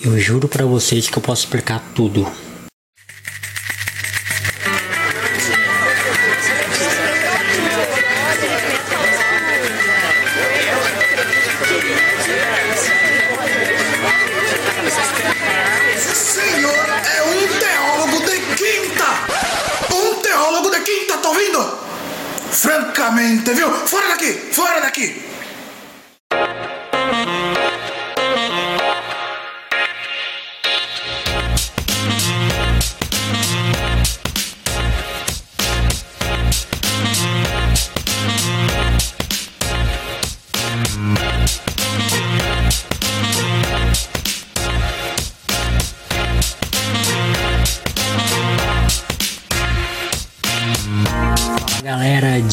Eu 0.00 0.18
juro 0.18 0.48
para 0.48 0.66
vocês 0.66 1.08
que 1.08 1.16
eu 1.16 1.22
posso 1.22 1.44
explicar 1.44 1.82
tudo. 1.94 2.26
Francamente, 22.50 23.52
viu? 23.52 23.70
Fora 23.86 24.08
daqui! 24.08 24.32
Fora 24.52 24.80
daqui! 24.80 25.33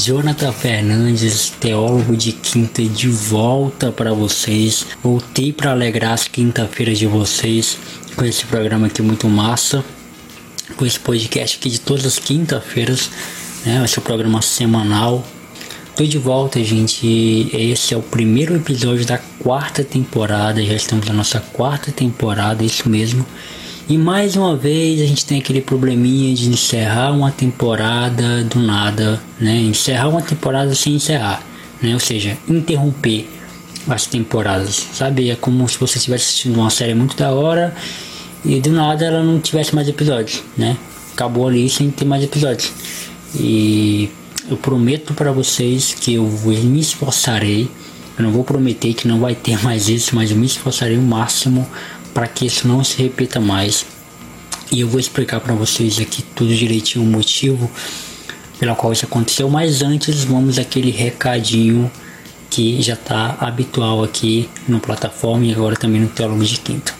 Jonathan 0.04 0.52
Fernandes, 0.52 1.54
teólogo 1.60 2.18
de 2.18 2.32
quinta, 2.32 2.82
de 2.82 3.08
volta 3.08 3.91
para 3.91 4.12
vocês. 4.14 4.88
Voltei 5.04 5.54
para 5.54 5.70
alegrar 5.72 6.14
as 6.14 6.27
quinta-feiras 6.27 6.98
de 6.98 7.05
vocês 7.05 7.77
com 8.16 8.26
esse 8.26 8.44
programa 8.46 8.88
aqui 8.88 9.00
muito 9.04 9.30
massa, 9.30 9.86
com 10.76 10.88
esse 10.88 11.00
podcast 11.00 11.60
aqui 11.60 11.70
de 11.70 11.80
todas 11.80 12.04
as 12.08 12.18
quinta-feiras, 12.18 13.12
né? 13.63 13.77
Vai 13.77 13.88
ser 13.88 14.02
programa 14.02 14.41
semanal. 14.41 15.24
Tô 15.96 16.04
de 16.04 16.18
volta, 16.18 16.63
gente. 16.63 17.52
Esse 17.54 17.93
é 17.93 17.98
o 17.98 18.02
primeiro 18.02 18.55
episódio 18.55 19.05
da 19.05 19.20
quarta 19.38 19.84
temporada. 19.84 20.65
Já 20.65 20.74
estamos 20.74 21.05
na 21.05 21.13
nossa 21.13 21.40
quarta 21.40 21.91
temporada, 21.91 22.63
isso 22.63 22.90
mesmo. 22.90 23.24
E 23.90 23.98
mais 23.98 24.35
uma 24.35 24.55
vez 24.55 25.01
a 25.01 25.05
gente 25.05 25.26
tem 25.26 25.40
aquele 25.40 25.62
probleminha 25.62 26.34
de 26.34 26.48
encerrar 26.48 27.12
uma 27.12 27.32
temporada 27.32 28.43
do 28.43 28.60
nada, 28.60 29.21
né? 29.40 29.57
Encerrar 29.57 30.07
uma 30.10 30.21
temporada 30.21 30.74
sem 30.76 30.96
encerrar, 30.96 31.43
né? 31.82 31.93
Ou 31.93 31.99
seja, 31.99 32.37
interromper 32.48 33.27
as 33.90 34.05
temporadas, 34.05 34.87
sabe? 34.93 35.29
É 35.29 35.35
como 35.35 35.68
se 35.68 35.77
você 35.77 35.98
estivesse 35.98 36.26
assistindo 36.26 36.59
uma 36.59 36.70
série 36.70 36.93
muito 36.93 37.18
da 37.18 37.32
hora 37.32 37.76
e 38.46 38.59
do 38.59 38.71
nada 38.71 39.05
ela 39.05 39.24
não 39.24 39.40
tivesse 39.40 39.74
mais 39.76 39.87
episódios, 39.87 40.43
né? 40.57 40.77
Acabou 41.13 41.48
ali 41.48 41.70
sem 41.70 41.90
ter 41.91 42.05
mais 42.05 42.24
episódios. 42.24 42.71
E 43.35 44.09
eu 44.49 44.57
prometo 44.57 45.13
para 45.13 45.32
vocês 45.32 45.93
que 45.93 46.13
eu 46.13 46.24
me 46.26 46.79
esforçarei. 46.79 47.70
Eu 48.18 48.24
não 48.24 48.32
vou 48.32 48.43
prometer 48.43 48.93
que 48.93 49.07
não 49.07 49.20
vai 49.20 49.35
ter 49.35 49.62
mais 49.63 49.90
isso, 49.90 50.15
mas 50.15 50.32
eu 50.32 50.37
me 50.37 50.46
esforçarei 50.46 50.98
o 50.98 51.02
máximo 51.02 51.68
para 52.13 52.27
que 52.27 52.45
isso 52.45 52.67
não 52.67 52.84
se 52.84 53.01
repita 53.01 53.40
mais. 53.40 53.85
E 54.71 54.81
eu 54.81 54.87
vou 54.87 54.99
explicar 54.99 55.40
para 55.40 55.54
vocês 55.54 55.99
aqui 55.99 56.21
tudo 56.21 56.55
direitinho 56.55 57.03
o 57.03 57.07
motivo 57.07 57.70
pelo 58.59 58.76
qual 58.76 58.93
isso 58.93 59.05
aconteceu. 59.05 59.49
Mas 59.49 59.81
antes, 59.81 60.23
vamos 60.23 60.59
aquele 60.59 60.91
recadinho 60.91 61.91
que 62.49 62.81
já 62.81 62.93
está 62.93 63.37
habitual 63.40 64.03
aqui 64.03 64.50
no 64.68 64.79
plataforma 64.79 65.45
e 65.45 65.53
agora 65.53 65.75
também 65.75 66.01
no 66.01 66.07
Teólogo 66.07 66.44
de 66.44 66.59
Quinta. 66.59 66.94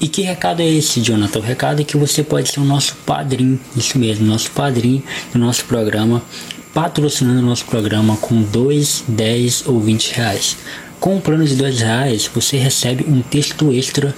E 0.00 0.08
que 0.08 0.22
recado 0.22 0.60
é 0.60 0.68
esse, 0.68 1.00
Jonathan? 1.00 1.38
O 1.38 1.42
recado 1.42 1.80
é 1.80 1.84
que 1.84 1.96
você 1.96 2.22
pode 2.22 2.50
ser 2.50 2.60
o 2.60 2.64
nosso 2.64 2.94
padrinho, 3.06 3.58
isso 3.76 3.98
mesmo, 3.98 4.26
nosso 4.26 4.50
padrinho 4.50 5.02
do 5.32 5.38
nosso 5.38 5.64
programa, 5.64 6.22
patrocinando 6.74 7.38
o 7.40 7.42
nosso 7.42 7.64
programa 7.64 8.16
com 8.16 8.42
2, 8.42 9.04
10 9.08 9.66
ou 9.66 9.80
20 9.80 10.14
reais. 10.14 10.56
Com 11.04 11.18
o 11.18 11.20
plano 11.20 11.44
de 11.44 11.54
dois 11.54 11.80
reais, 11.80 12.30
você 12.34 12.56
recebe 12.56 13.04
um 13.06 13.20
texto 13.20 13.70
extra 13.70 14.16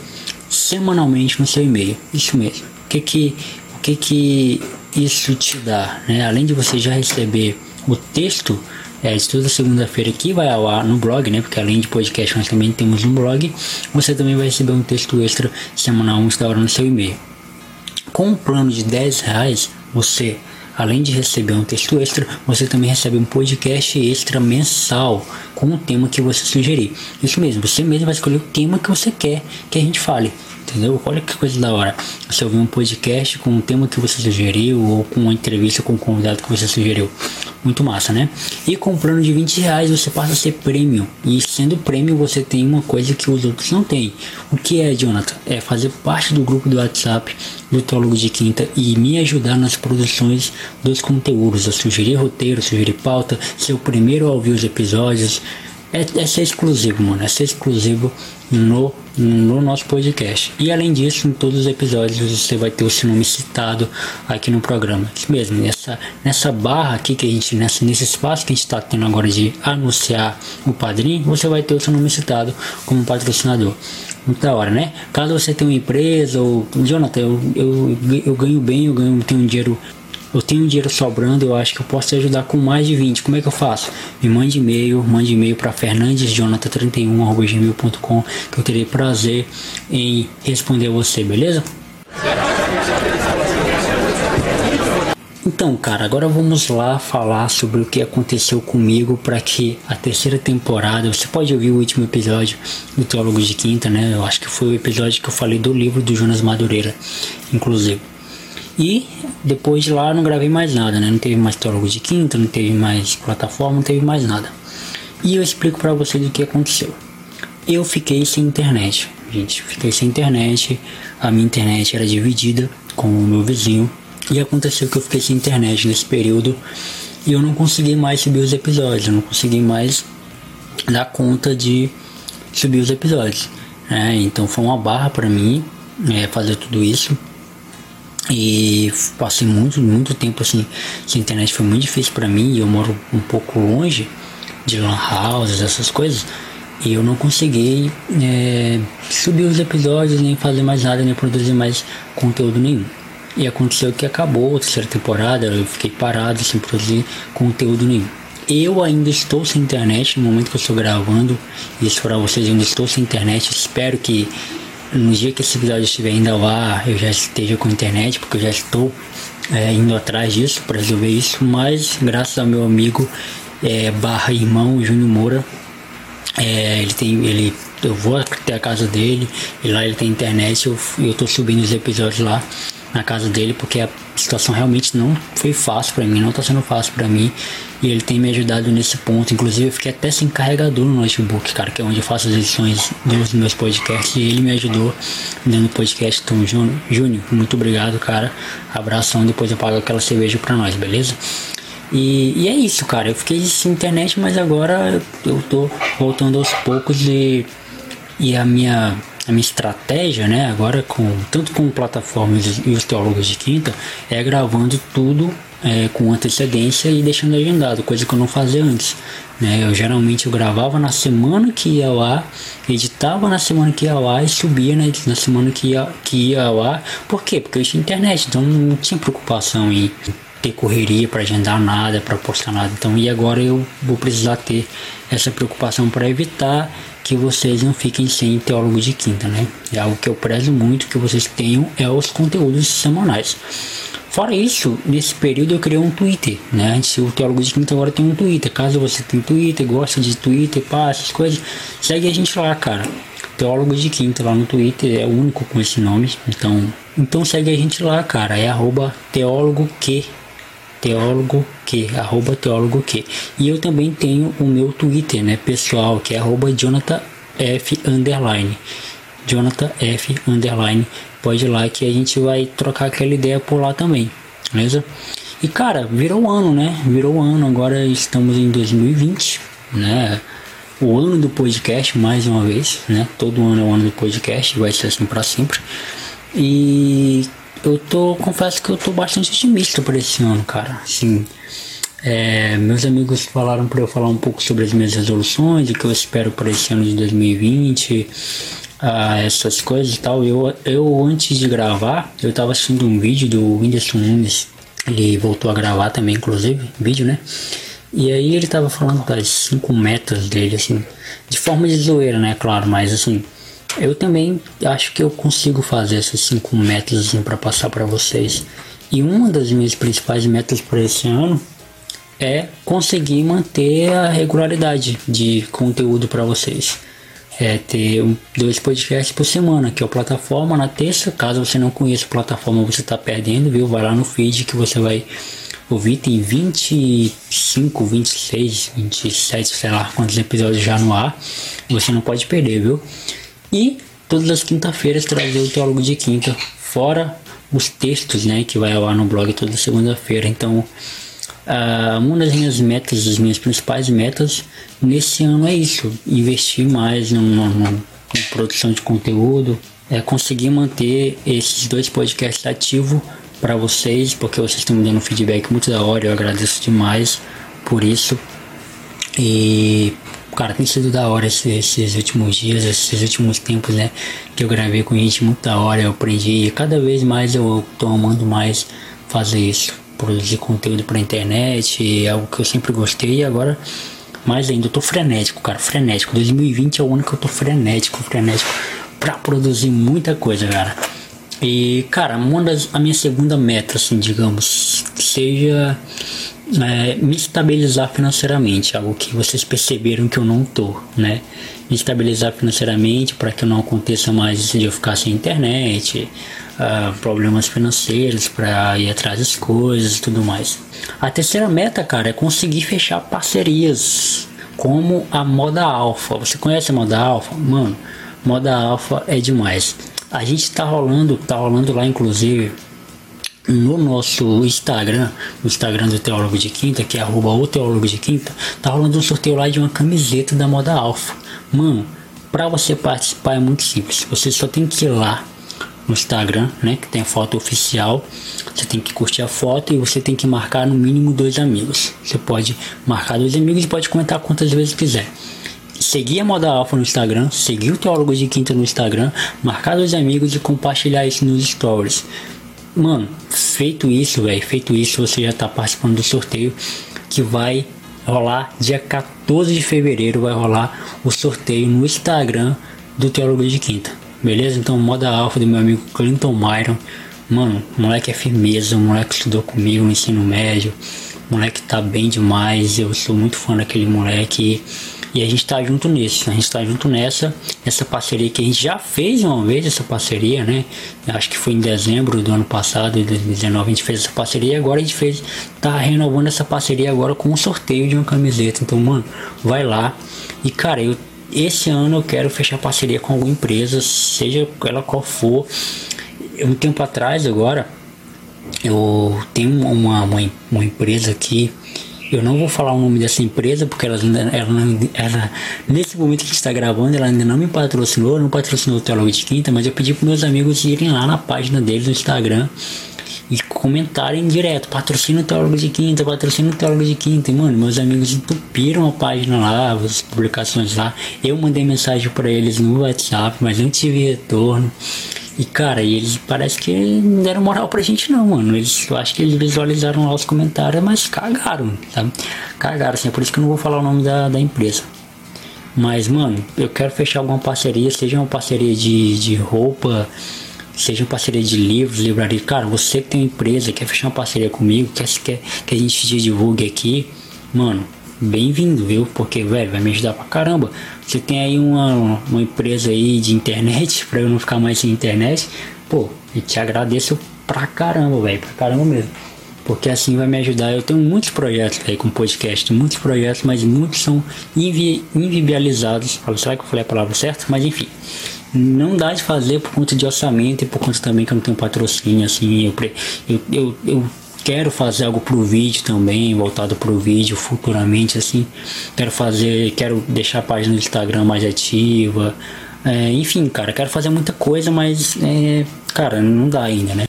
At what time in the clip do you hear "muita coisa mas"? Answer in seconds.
584.09-585.17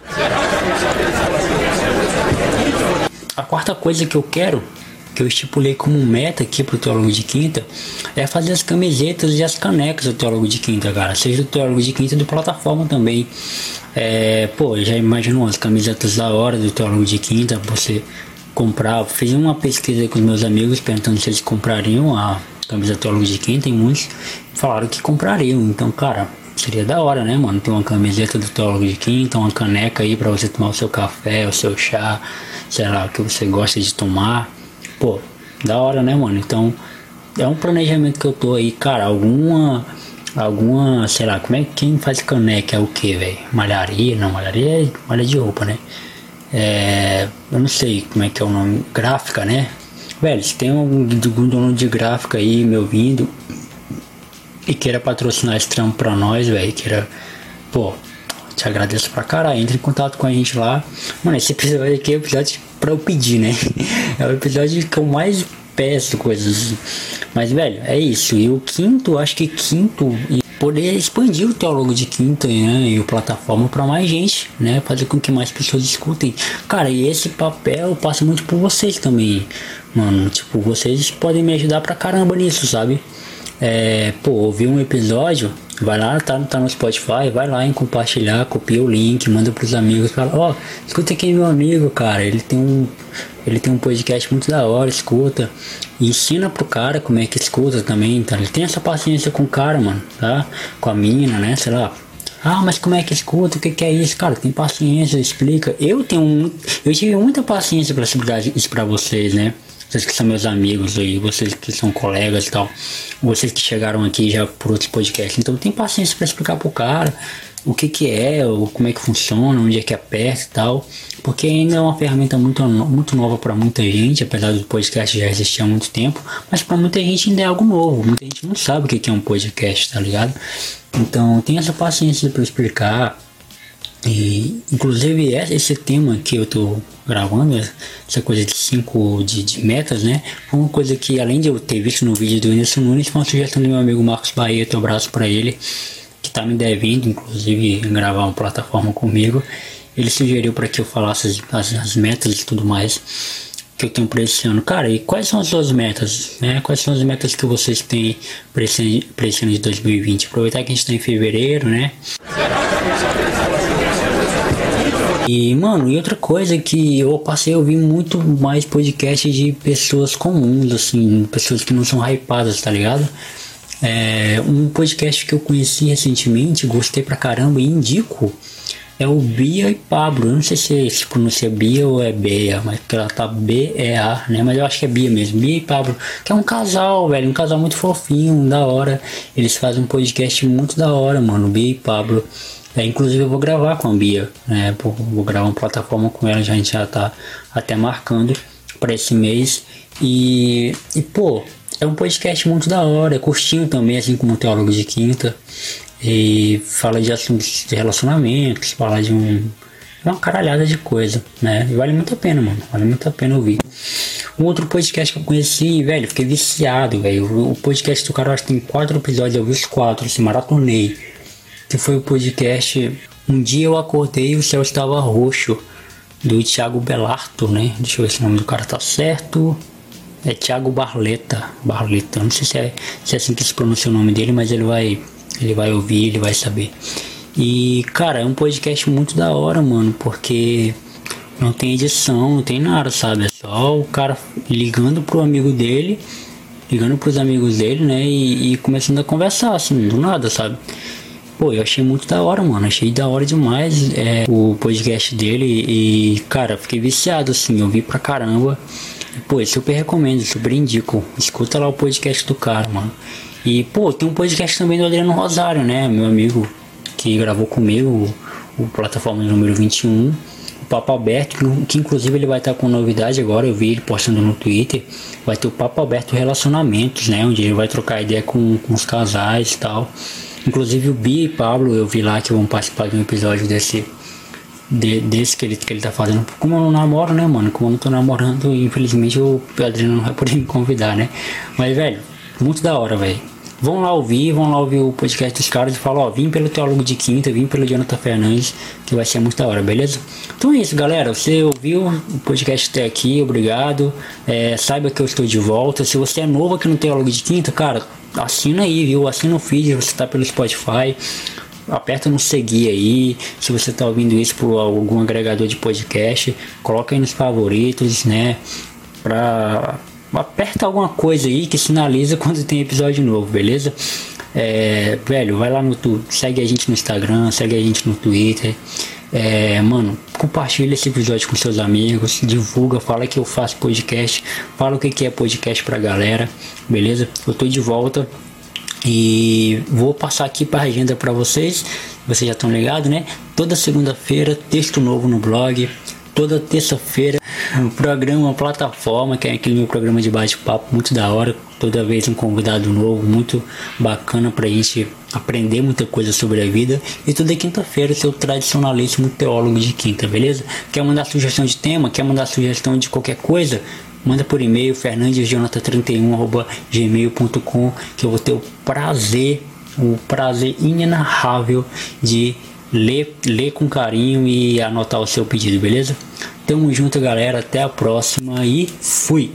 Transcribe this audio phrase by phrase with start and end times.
[3.35, 4.63] A quarta coisa que eu quero
[5.17, 7.65] que eu estipulei como meta aqui pro Teólogo de Quinta
[8.15, 11.15] é fazer as camisetas e as canecas do Teólogo de Quinta, cara.
[11.15, 13.25] Seja do Teólogo de Quinta do plataforma também.
[13.95, 18.03] É, pô, já imaginou as camisetas da hora do Teólogo de Quinta, você
[18.53, 19.03] comprar.
[19.05, 23.39] Fiz uma pesquisa com os meus amigos perguntando se eles comprariam a camisa Teólogo de
[23.39, 24.09] Quinta e muitos
[24.53, 25.59] falaram que comprariam.
[25.61, 27.59] Então, cara, seria da hora, né, mano?
[27.59, 30.87] Ter uma camiseta do Teólogo de Quinta, uma caneca aí para você tomar o seu
[30.87, 32.21] café, o seu chá,
[32.69, 34.55] sei lá, o que você gosta de tomar.
[34.99, 35.19] Pô,
[35.63, 36.37] da hora, né, mano?
[36.37, 36.73] Então,
[37.37, 39.85] é um planejamento que eu tô aí, cara, alguma
[40.35, 43.37] alguma, sei lá, como é quem faz caneca é o que, velho?
[43.51, 44.15] Malharia?
[44.15, 45.77] Não, malharia é malha de roupa, né?
[46.53, 49.69] É, eu não sei como é que é o nome, gráfica, né?
[50.21, 53.27] Velho, se tem algum, algum dono de gráfica aí me ouvindo
[54.67, 57.07] e queira patrocinar esse trampo pra nós, velho, queira,
[57.71, 57.93] pô,
[58.55, 59.59] te agradeço pra caralho.
[59.59, 60.83] Entre em contato com a gente lá.
[61.23, 63.53] Mano, esse episódio aqui é episódio pra eu pedir, né?
[64.17, 66.73] É o episódio que eu mais peço coisas.
[67.35, 68.35] Mas, velho, é isso.
[68.35, 70.17] E o quinto, acho que quinto.
[70.29, 74.81] E poder expandir o teólogo de quinta né, e o plataforma para mais gente, né?
[74.83, 76.33] Fazer com que mais pessoas escutem.
[76.67, 79.45] Cara, e esse papel passa muito por vocês também,
[79.93, 80.29] mano.
[80.29, 82.99] Tipo, vocês podem me ajudar pra caramba nisso, sabe?
[83.61, 88.45] É, pô, ouvir um episódio Vai lá, tá, tá no Spotify, vai lá em compartilhar,
[88.45, 90.55] copia o link, manda pros amigos, fala, ó, oh,
[90.87, 92.87] escuta aqui meu amigo, cara, ele tem um
[93.47, 95.49] ele tem um podcast muito da hora, escuta.
[96.01, 98.35] E ensina pro cara como é que escuta também, tá?
[98.35, 100.45] Ele tem essa paciência com o cara, mano, tá?
[100.81, 101.55] Com a mina, né?
[101.55, 101.93] Sei lá.
[102.43, 103.57] Ah, mas como é que escuta?
[103.57, 104.17] O que, que é isso?
[104.17, 105.73] Cara, tem paciência, explica.
[105.79, 106.51] Eu tenho
[106.85, 109.53] eu tive muita paciência para explicar isso pra vocês, né?
[109.89, 112.69] Vocês que são meus amigos aí, vocês que são colegas e tal,
[113.21, 115.37] vocês que chegaram aqui já por outros podcasts.
[115.39, 117.13] Então tem paciência para explicar pro cara
[117.65, 120.87] o que que é, ou como é que funciona, onde é que aperta e tal,
[121.21, 125.27] porque ainda é uma ferramenta muito, muito nova para muita gente, apesar do podcast já
[125.27, 128.55] existir há muito tempo, mas para muita gente ainda é algo novo, muita gente não
[128.55, 130.33] sabe o que é um podcast, tá ligado?
[130.93, 133.19] Então tem essa paciência para explicar,
[134.07, 137.57] e inclusive esse tema que eu tô gravando,
[138.07, 140.21] essa coisa de 5 de, de, metas, né?
[140.49, 143.21] Foi uma coisa que além de eu ter visto no vídeo do Whindersson Nunes, foi
[143.21, 145.57] uma sugestão do meu amigo Marcos Bahia, teu abraço para ele,
[146.21, 149.43] que tá me devendo, inclusive, gravar uma plataforma comigo.
[149.95, 153.01] Ele sugeriu para que eu falasse as, as, as, metas e tudo mais
[153.77, 154.61] que eu tenho para esse ano.
[154.61, 156.37] Cara, e quais são as suas metas?
[156.41, 156.61] Né?
[156.61, 158.17] Quais são as metas que vocês têm
[158.53, 160.27] para esse, esse ano de 2020?
[160.27, 161.91] Aproveitar que a gente está em fevereiro, né?
[165.27, 170.15] E, mano, e outra coisa que eu passei a ouvir muito mais podcast de pessoas
[170.15, 173.07] comuns, assim, pessoas que não são hypadas, tá ligado?
[173.81, 178.31] É, um podcast que eu conheci recentemente, gostei pra caramba e indico
[178.99, 180.29] é o Bia e Pablo.
[180.29, 184.41] Eu não sei se se pronuncia Bia ou é Bea, mas ela tá B-E-A, né?
[184.43, 185.39] Mas eu acho que é Bia mesmo.
[185.39, 189.01] Bia e Pablo, que é um casal, velho, um casal muito fofinho, da hora.
[189.35, 191.47] Eles fazem um podcast muito da hora, mano.
[191.47, 192.23] Bia e Pablo.
[192.77, 194.75] É, inclusive eu vou gravar com a Bia, né?
[194.79, 197.11] Vou gravar uma plataforma com ela, já, a gente já tá
[197.51, 198.33] até marcando
[198.79, 199.63] para esse mês.
[199.99, 201.43] E, e pô,
[201.81, 205.35] é um podcast muito da hora, é curtinho também, assim como o Teólogo de Quinta.
[206.03, 209.49] E fala de assuntos de relacionamentos, fala de um,
[210.05, 211.67] uma caralhada de coisa, né?
[211.71, 212.61] E vale muito a pena, mano.
[212.71, 213.57] Vale muito a pena ouvir.
[214.37, 217.49] Um outro podcast que eu conheci, velho, fiquei viciado, velho.
[217.49, 220.95] O podcast do cara, acho que tem quatro episódios, eu vi os quatro, assim, maratonei.
[221.69, 222.91] Que foi o podcast
[223.27, 225.57] Um dia eu acordei e o céu estava roxo.
[226.23, 227.75] Do Thiago Belarto, né?
[227.77, 229.55] Deixa eu ver se o nome do cara tá certo.
[230.25, 231.51] É Thiago Barleta.
[231.63, 232.23] Barleta.
[232.23, 232.73] Não sei se é,
[233.05, 234.99] se é assim que se pronuncia o nome dele, mas ele vai,
[235.39, 236.71] ele vai ouvir, ele vai saber.
[237.37, 240.73] E, cara, é um podcast muito da hora, mano, porque
[241.39, 243.25] não tem edição, não tem nada, sabe?
[243.25, 244.17] É só o cara
[244.49, 245.99] ligando pro amigo dele,
[246.71, 248.03] ligando pros amigos dele, né?
[248.03, 250.57] E, e começando a conversar, assim, do nada, sabe?
[251.37, 252.65] Pô, eu achei muito da hora, mano.
[252.65, 255.45] Achei da hora demais é, o podcast dele.
[255.45, 257.59] E, cara, fiquei viciado, assim.
[257.59, 258.57] Eu vi pra caramba.
[259.27, 261.03] Pô, super recomendo, super indico.
[261.15, 262.91] Escuta lá o podcast do cara, mano.
[263.45, 265.87] E, pô, tem um podcast também do Adriano Rosário, né?
[265.87, 266.47] Meu amigo
[266.97, 267.87] que gravou comigo
[268.57, 270.09] o, o plataforma número 21.
[270.09, 273.45] O Papo Aberto, que, que inclusive ele vai estar com novidade agora.
[273.45, 274.83] Eu vi ele postando no Twitter.
[275.23, 277.23] Vai ter o Papo Aberto Relacionamentos, né?
[277.23, 279.91] Onde ele vai trocar ideia com, com os casais e tal.
[280.47, 283.85] Inclusive o Bi e Pablo, eu vi lá que vão participar de um episódio desse
[284.69, 286.25] de, desse que ele, que ele tá fazendo.
[286.39, 287.51] Como eu não namoro, né, mano?
[287.51, 291.09] Como eu não tô namorando, infelizmente o Adriano não vai poder me convidar, né?
[291.57, 291.99] Mas, velho,
[292.39, 293.19] muito da hora, velho.
[293.59, 296.47] Vão lá ouvir, vão lá ouvir o podcast dos caras e falam, ó, vim pelo
[296.47, 298.53] Teólogo de Quinta, vim pelo Jonathan Fernandes,
[298.85, 299.99] que vai ser muito da hora, beleza?
[300.37, 301.11] Então é isso, galera.
[301.11, 303.91] Você ouviu o podcast até aqui, obrigado.
[304.27, 305.83] É, saiba que eu estou de volta.
[305.83, 307.81] Se você é novo aqui no Teólogo de Quinta, cara,
[308.15, 309.07] assina aí, viu?
[309.07, 310.95] Assina o feed, você tá pelo Spotify
[311.69, 313.17] aperta no seguir aí.
[313.39, 318.37] Se você está ouvindo isso por algum agregador de podcast, coloca aí nos favoritos, né?
[319.03, 319.79] Pra
[320.13, 323.73] aperta alguma coisa aí que sinaliza quando tem episódio novo, beleza?
[324.35, 327.95] É, velho, vai lá no tu, segue a gente no Instagram, segue a gente no
[327.95, 328.55] Twitter.
[329.11, 334.23] É, mano, compartilha esse episódio com seus amigos, divulga, fala que eu faço podcast,
[334.57, 336.29] fala o que, é podcast pra galera,
[336.67, 337.07] beleza?
[337.25, 338.07] Eu tô de volta
[338.85, 341.65] e vou passar aqui para agenda para vocês.
[342.07, 343.05] Vocês já estão ligados, né?
[343.35, 345.69] Toda segunda-feira, texto novo no blog.
[346.15, 347.19] Toda terça-feira,
[347.59, 351.35] um programa, uma plataforma, que é aquele meu programa de bate-papo, muito da hora.
[351.59, 353.43] Toda vez um convidado novo, muito
[353.79, 356.81] bacana pra gente aprender muita coisa sobre a vida.
[357.05, 360.43] E toda quinta-feira, seu tradicionalíssimo teólogo de quinta, beleza?
[360.71, 361.89] Quer mandar sugestão de tema?
[361.89, 363.61] Quer mandar sugestão de qualquer coisa?
[364.05, 369.43] manda por e-mail fernandesjonathan31@gmail.com que eu vou ter o prazer,
[369.77, 371.65] o prazer inenarrável
[372.01, 372.33] de
[372.71, 375.97] ler, ler com carinho e anotar o seu pedido, beleza?
[376.47, 377.39] Tamo junto, galera.
[377.39, 379.33] Até a próxima e fui.